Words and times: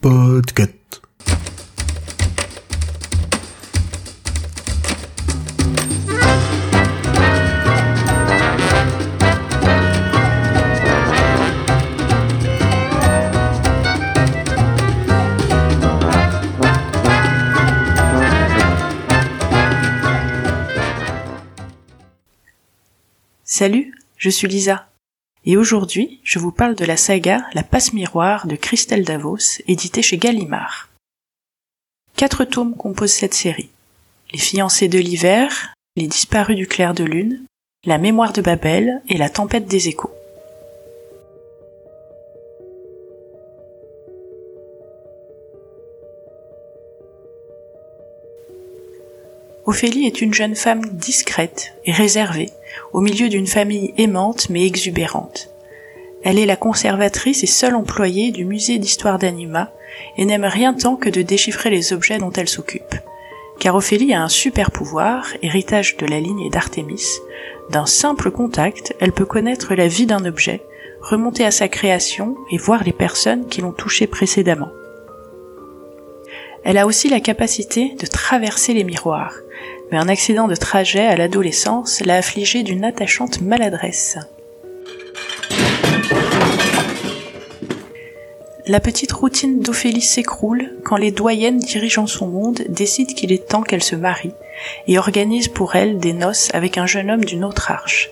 Podcast. 0.00 1.00
Salut, 23.44 23.92
je 24.16 24.30
suis 24.30 24.46
Lisa. 24.46 24.88
Et 25.50 25.56
aujourd'hui, 25.56 26.20
je 26.24 26.38
vous 26.38 26.52
parle 26.52 26.74
de 26.74 26.84
la 26.84 26.98
saga 26.98 27.40
La 27.54 27.62
passe 27.62 27.94
miroir 27.94 28.46
de 28.46 28.54
Christelle 28.54 29.02
Davos, 29.02 29.62
éditée 29.66 30.02
chez 30.02 30.18
Gallimard. 30.18 30.90
Quatre 32.16 32.44
tomes 32.44 32.76
composent 32.76 33.12
cette 33.12 33.32
série. 33.32 33.70
Les 34.30 34.38
fiancés 34.38 34.88
de 34.88 34.98
l'hiver, 34.98 35.72
Les 35.96 36.06
disparus 36.06 36.54
du 36.54 36.66
clair 36.66 36.92
de 36.92 37.02
lune, 37.02 37.46
La 37.86 37.96
mémoire 37.96 38.34
de 38.34 38.42
Babel 38.42 39.00
et 39.08 39.16
La 39.16 39.30
tempête 39.30 39.64
des 39.64 39.88
échos. 39.88 40.12
Ophélie 49.64 50.06
est 50.06 50.20
une 50.20 50.34
jeune 50.34 50.56
femme 50.56 50.84
discrète 50.90 51.72
et 51.86 51.92
réservée, 51.92 52.50
au 52.92 53.00
milieu 53.00 53.28
d'une 53.28 53.46
famille 53.46 53.94
aimante 53.96 54.48
mais 54.50 54.66
exubérante. 54.66 55.50
Elle 56.22 56.38
est 56.38 56.46
la 56.46 56.56
conservatrice 56.56 57.42
et 57.44 57.46
seule 57.46 57.74
employée 57.74 58.32
du 58.32 58.44
musée 58.44 58.78
d'histoire 58.78 59.18
d'anima 59.18 59.72
et 60.16 60.24
n'aime 60.24 60.44
rien 60.44 60.74
tant 60.74 60.96
que 60.96 61.08
de 61.08 61.22
déchiffrer 61.22 61.70
les 61.70 61.92
objets 61.92 62.18
dont 62.18 62.32
elle 62.32 62.48
s'occupe. 62.48 62.94
Car 63.58 63.74
Ophélie 63.74 64.14
a 64.14 64.22
un 64.22 64.28
super 64.28 64.70
pouvoir, 64.70 65.26
héritage 65.42 65.96
de 65.96 66.06
la 66.06 66.20
lignée 66.20 66.50
d'Artémis. 66.50 67.18
D'un 67.70 67.86
simple 67.86 68.30
contact, 68.30 68.94
elle 69.00 69.12
peut 69.12 69.24
connaître 69.24 69.74
la 69.74 69.88
vie 69.88 70.06
d'un 70.06 70.24
objet, 70.24 70.62
remonter 71.00 71.44
à 71.44 71.50
sa 71.50 71.68
création 71.68 72.36
et 72.50 72.58
voir 72.58 72.84
les 72.84 72.92
personnes 72.92 73.46
qui 73.46 73.60
l'ont 73.60 73.72
touché 73.72 74.06
précédemment. 74.06 74.70
Elle 76.64 76.78
a 76.78 76.86
aussi 76.86 77.08
la 77.08 77.20
capacité 77.20 77.94
de 77.98 78.06
traverser 78.06 78.74
les 78.74 78.84
miroirs, 78.84 79.34
mais 79.90 79.98
un 79.98 80.08
accident 80.08 80.48
de 80.48 80.56
trajet 80.56 81.06
à 81.06 81.16
l'adolescence 81.16 82.00
l'a 82.00 82.16
affligée 82.16 82.62
d'une 82.62 82.84
attachante 82.84 83.40
maladresse. 83.40 84.18
La 88.66 88.80
petite 88.80 89.12
routine 89.12 89.60
d'Ophélie 89.60 90.02
s'écroule 90.02 90.74
quand 90.84 90.98
les 90.98 91.10
doyennes 91.10 91.58
dirigeant 91.58 92.06
son 92.06 92.26
monde 92.26 92.64
décident 92.68 93.14
qu'il 93.14 93.32
est 93.32 93.48
temps 93.48 93.62
qu'elle 93.62 93.82
se 93.82 93.96
marie 93.96 94.34
et 94.86 94.98
organisent 94.98 95.48
pour 95.48 95.74
elle 95.74 95.98
des 95.98 96.12
noces 96.12 96.50
avec 96.52 96.76
un 96.76 96.84
jeune 96.84 97.10
homme 97.10 97.24
d'une 97.24 97.44
autre 97.44 97.70
arche. 97.70 98.10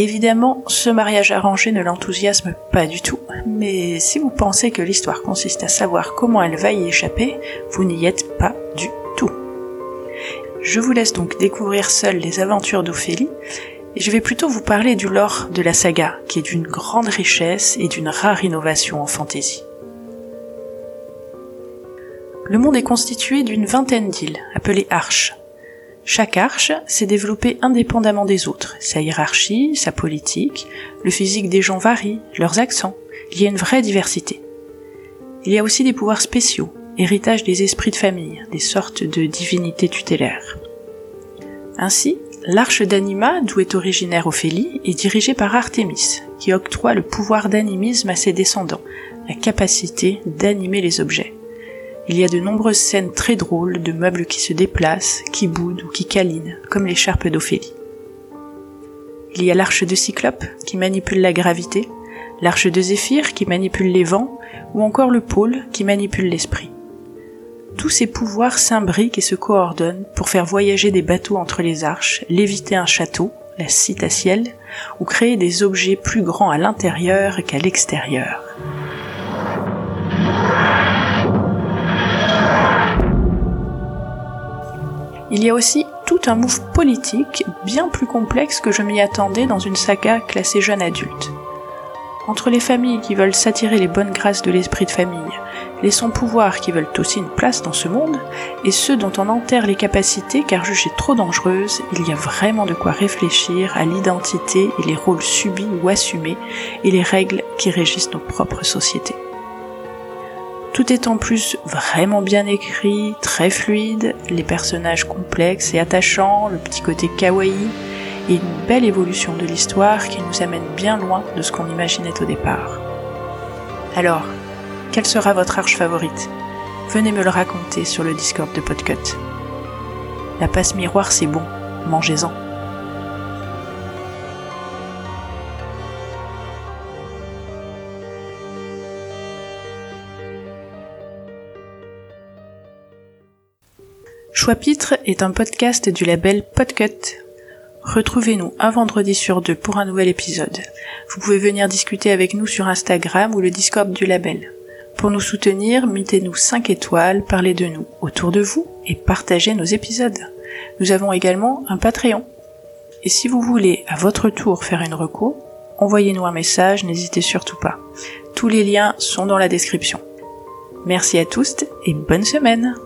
Évidemment, 0.00 0.62
ce 0.68 0.90
mariage 0.90 1.32
arrangé 1.32 1.72
ne 1.72 1.82
l'enthousiasme 1.82 2.54
pas 2.70 2.86
du 2.86 3.00
tout, 3.00 3.18
mais 3.44 3.98
si 3.98 4.20
vous 4.20 4.30
pensez 4.30 4.70
que 4.70 4.80
l'histoire 4.80 5.22
consiste 5.22 5.64
à 5.64 5.68
savoir 5.68 6.14
comment 6.14 6.40
elle 6.40 6.54
va 6.54 6.70
y 6.70 6.86
échapper, 6.86 7.36
vous 7.72 7.82
n'y 7.82 8.06
êtes 8.06 8.38
pas 8.38 8.54
du 8.76 8.86
tout. 9.16 9.32
Je 10.62 10.78
vous 10.78 10.92
laisse 10.92 11.12
donc 11.12 11.36
découvrir 11.40 11.90
seul 11.90 12.18
les 12.18 12.38
aventures 12.38 12.84
d'Ophélie, 12.84 13.28
et 13.96 14.00
je 14.00 14.10
vais 14.12 14.20
plutôt 14.20 14.48
vous 14.48 14.62
parler 14.62 14.94
du 14.94 15.08
lore 15.08 15.48
de 15.52 15.62
la 15.62 15.72
saga, 15.72 16.14
qui 16.28 16.38
est 16.38 16.42
d'une 16.42 16.62
grande 16.62 17.08
richesse 17.08 17.76
et 17.80 17.88
d'une 17.88 18.08
rare 18.08 18.44
innovation 18.44 19.02
en 19.02 19.06
fantaisie. 19.08 19.64
Le 22.44 22.58
monde 22.58 22.76
est 22.76 22.84
constitué 22.84 23.42
d'une 23.42 23.66
vingtaine 23.66 24.10
d'îles, 24.10 24.38
appelées 24.54 24.86
arches. 24.90 25.37
Chaque 26.10 26.38
arche 26.38 26.72
s'est 26.86 27.04
développée 27.04 27.58
indépendamment 27.60 28.24
des 28.24 28.48
autres. 28.48 28.76
Sa 28.80 29.02
hiérarchie, 29.02 29.76
sa 29.76 29.92
politique, 29.92 30.66
le 31.04 31.10
physique 31.10 31.50
des 31.50 31.60
gens 31.60 31.76
varie, 31.76 32.18
leurs 32.38 32.58
accents. 32.58 32.96
Il 33.30 33.42
y 33.42 33.44
a 33.44 33.50
une 33.50 33.58
vraie 33.58 33.82
diversité. 33.82 34.40
Il 35.44 35.52
y 35.52 35.58
a 35.58 35.62
aussi 35.62 35.84
des 35.84 35.92
pouvoirs 35.92 36.22
spéciaux, 36.22 36.72
héritage 36.96 37.44
des 37.44 37.62
esprits 37.62 37.90
de 37.90 37.96
famille, 37.96 38.42
des 38.50 38.58
sortes 38.58 39.04
de 39.04 39.26
divinités 39.26 39.90
tutélaires. 39.90 40.56
Ainsi, 41.76 42.16
l'arche 42.46 42.80
d'Anima, 42.80 43.42
d'où 43.42 43.60
est 43.60 43.74
originaire 43.74 44.26
Ophélie, 44.26 44.80
est 44.86 44.98
dirigée 44.98 45.34
par 45.34 45.54
Artémis, 45.54 46.22
qui 46.38 46.54
octroie 46.54 46.94
le 46.94 47.02
pouvoir 47.02 47.50
d'animisme 47.50 48.08
à 48.08 48.16
ses 48.16 48.32
descendants, 48.32 48.80
la 49.28 49.34
capacité 49.34 50.22
d'animer 50.24 50.80
les 50.80 51.02
objets. 51.02 51.34
Il 52.10 52.18
y 52.18 52.24
a 52.24 52.28
de 52.28 52.40
nombreuses 52.40 52.78
scènes 52.78 53.12
très 53.12 53.36
drôles 53.36 53.82
de 53.82 53.92
meubles 53.92 54.24
qui 54.24 54.40
se 54.40 54.54
déplacent, 54.54 55.22
qui 55.30 55.46
boudent 55.46 55.82
ou 55.82 55.88
qui 55.88 56.06
câlinent, 56.06 56.56
comme 56.70 56.86
l'écharpe 56.86 57.28
d'Ophélie. 57.28 57.74
Il 59.36 59.44
y 59.44 59.50
a 59.50 59.54
l'arche 59.54 59.84
de 59.84 59.94
Cyclope, 59.94 60.44
qui 60.64 60.78
manipule 60.78 61.20
la 61.20 61.34
gravité, 61.34 61.86
l'arche 62.40 62.66
de 62.66 62.80
Zéphyr, 62.80 63.34
qui 63.34 63.44
manipule 63.44 63.92
les 63.92 64.04
vents, 64.04 64.40
ou 64.72 64.82
encore 64.82 65.10
le 65.10 65.20
pôle, 65.20 65.66
qui 65.70 65.84
manipule 65.84 66.30
l'esprit. 66.30 66.70
Tous 67.76 67.90
ces 67.90 68.06
pouvoirs 68.06 68.58
s'imbriquent 68.58 69.18
et 69.18 69.22
se 69.22 69.34
coordonnent 69.34 70.06
pour 70.16 70.30
faire 70.30 70.46
voyager 70.46 70.90
des 70.90 71.02
bateaux 71.02 71.36
entre 71.36 71.60
les 71.60 71.84
arches, 71.84 72.24
léviter 72.30 72.74
un 72.74 72.86
château, 72.86 73.32
la 73.58 73.68
citatielle, 73.68 74.54
ou 74.98 75.04
créer 75.04 75.36
des 75.36 75.62
objets 75.62 75.96
plus 75.96 76.22
grands 76.22 76.50
à 76.50 76.56
l'intérieur 76.56 77.44
qu'à 77.46 77.58
l'extérieur. 77.58 78.42
Il 85.30 85.44
y 85.44 85.50
a 85.50 85.54
aussi 85.54 85.84
tout 86.06 86.20
un 86.26 86.36
move 86.36 86.60
politique 86.72 87.44
bien 87.64 87.88
plus 87.88 88.06
complexe 88.06 88.60
que 88.60 88.72
je 88.72 88.80
m'y 88.80 89.00
attendais 89.00 89.46
dans 89.46 89.58
une 89.58 89.76
saga 89.76 90.20
classée 90.20 90.62
jeune 90.62 90.80
adulte. 90.80 91.30
Entre 92.28 92.48
les 92.50 92.60
familles 92.60 93.00
qui 93.00 93.14
veulent 93.14 93.34
s'attirer 93.34 93.78
les 93.78 93.88
bonnes 93.88 94.12
grâces 94.12 94.42
de 94.42 94.50
l'esprit 94.50 94.86
de 94.86 94.90
famille, 94.90 95.18
les 95.82 95.90
sans-pouvoirs 95.90 96.60
qui 96.60 96.72
veulent 96.72 96.88
aussi 96.98 97.18
une 97.18 97.28
place 97.28 97.62
dans 97.62 97.72
ce 97.72 97.88
monde, 97.88 98.18
et 98.64 98.70
ceux 98.70 98.96
dont 98.96 99.12
on 99.18 99.28
enterre 99.28 99.66
les 99.66 99.76
capacités 99.76 100.44
car 100.46 100.64
jugées 100.64 100.92
trop 100.96 101.14
dangereuses, 101.14 101.80
il 101.92 102.08
y 102.08 102.12
a 102.12 102.16
vraiment 102.16 102.66
de 102.66 102.74
quoi 102.74 102.92
réfléchir 102.92 103.72
à 103.76 103.84
l'identité 103.84 104.70
et 104.78 104.86
les 104.86 104.96
rôles 104.96 105.22
subis 105.22 105.68
ou 105.82 105.88
assumés, 105.88 106.38
et 106.84 106.90
les 106.90 107.02
règles 107.02 107.42
qui 107.58 107.70
régissent 107.70 108.12
nos 108.12 108.18
propres 108.18 108.64
sociétés. 108.64 109.16
Tout 110.72 110.92
est 110.92 111.08
en 111.08 111.16
plus 111.16 111.56
vraiment 111.64 112.22
bien 112.22 112.46
écrit, 112.46 113.14
très 113.20 113.50
fluide, 113.50 114.14
les 114.30 114.44
personnages 114.44 115.04
complexes 115.04 115.74
et 115.74 115.80
attachants, 115.80 116.48
le 116.48 116.58
petit 116.58 116.82
côté 116.82 117.10
kawaii, 117.18 117.68
et 118.28 118.34
une 118.34 118.66
belle 118.68 118.84
évolution 118.84 119.34
de 119.34 119.46
l'histoire 119.46 120.06
qui 120.08 120.20
nous 120.20 120.42
amène 120.42 120.66
bien 120.76 120.96
loin 120.96 121.24
de 121.36 121.42
ce 121.42 121.50
qu'on 121.50 121.68
imaginait 121.68 122.20
au 122.20 122.26
départ. 122.26 122.80
Alors, 123.96 124.24
quelle 124.92 125.06
sera 125.06 125.32
votre 125.32 125.58
arche 125.58 125.76
favorite? 125.76 126.28
Venez 126.90 127.12
me 127.12 127.24
le 127.24 127.30
raconter 127.30 127.84
sur 127.84 128.04
le 128.04 128.14
Discord 128.14 128.52
de 128.54 128.60
Podcut. 128.60 129.16
La 130.40 130.48
passe 130.48 130.74
miroir 130.74 131.10
c'est 131.10 131.26
bon, 131.26 131.42
mangez-en. 131.86 132.47
Choix-pitre 144.40 144.94
est 145.04 145.24
un 145.24 145.32
podcast 145.32 145.88
du 145.88 146.04
label 146.04 146.44
Podcut. 146.44 147.16
Retrouvez-nous 147.82 148.54
un 148.60 148.70
vendredi 148.70 149.12
sur 149.12 149.42
deux 149.42 149.56
pour 149.56 149.78
un 149.78 149.84
nouvel 149.84 150.06
épisode. 150.06 150.60
Vous 151.10 151.20
pouvez 151.20 151.38
venir 151.38 151.68
discuter 151.68 152.12
avec 152.12 152.34
nous 152.34 152.46
sur 152.46 152.68
Instagram 152.68 153.34
ou 153.34 153.40
le 153.40 153.50
Discord 153.50 153.90
du 153.90 154.06
label. 154.06 154.52
Pour 154.96 155.10
nous 155.10 155.18
soutenir, 155.18 155.88
mettez-nous 155.88 156.36
5 156.36 156.70
étoiles, 156.70 157.24
parlez 157.24 157.52
de 157.52 157.66
nous 157.66 157.84
autour 158.00 158.30
de 158.30 158.40
vous 158.40 158.64
et 158.86 158.94
partagez 158.94 159.54
nos 159.54 159.64
épisodes. 159.64 160.20
Nous 160.78 160.92
avons 160.92 161.12
également 161.12 161.64
un 161.68 161.76
Patreon. 161.76 162.24
Et 163.02 163.08
si 163.08 163.26
vous 163.26 163.42
voulez 163.42 163.84
à 163.88 163.96
votre 163.96 164.30
tour 164.30 164.62
faire 164.62 164.82
une 164.82 164.94
reco, 164.94 165.36
envoyez-nous 165.78 166.26
un 166.26 166.32
message, 166.32 166.84
n'hésitez 166.84 167.22
surtout 167.22 167.58
pas. 167.60 167.76
Tous 168.36 168.46
les 168.46 168.62
liens 168.62 168.94
sont 168.98 169.26
dans 169.26 169.36
la 169.36 169.48
description. 169.48 170.00
Merci 170.86 171.18
à 171.18 171.24
tous 171.24 171.56
et 171.86 171.92
bonne 171.92 172.24
semaine 172.24 172.76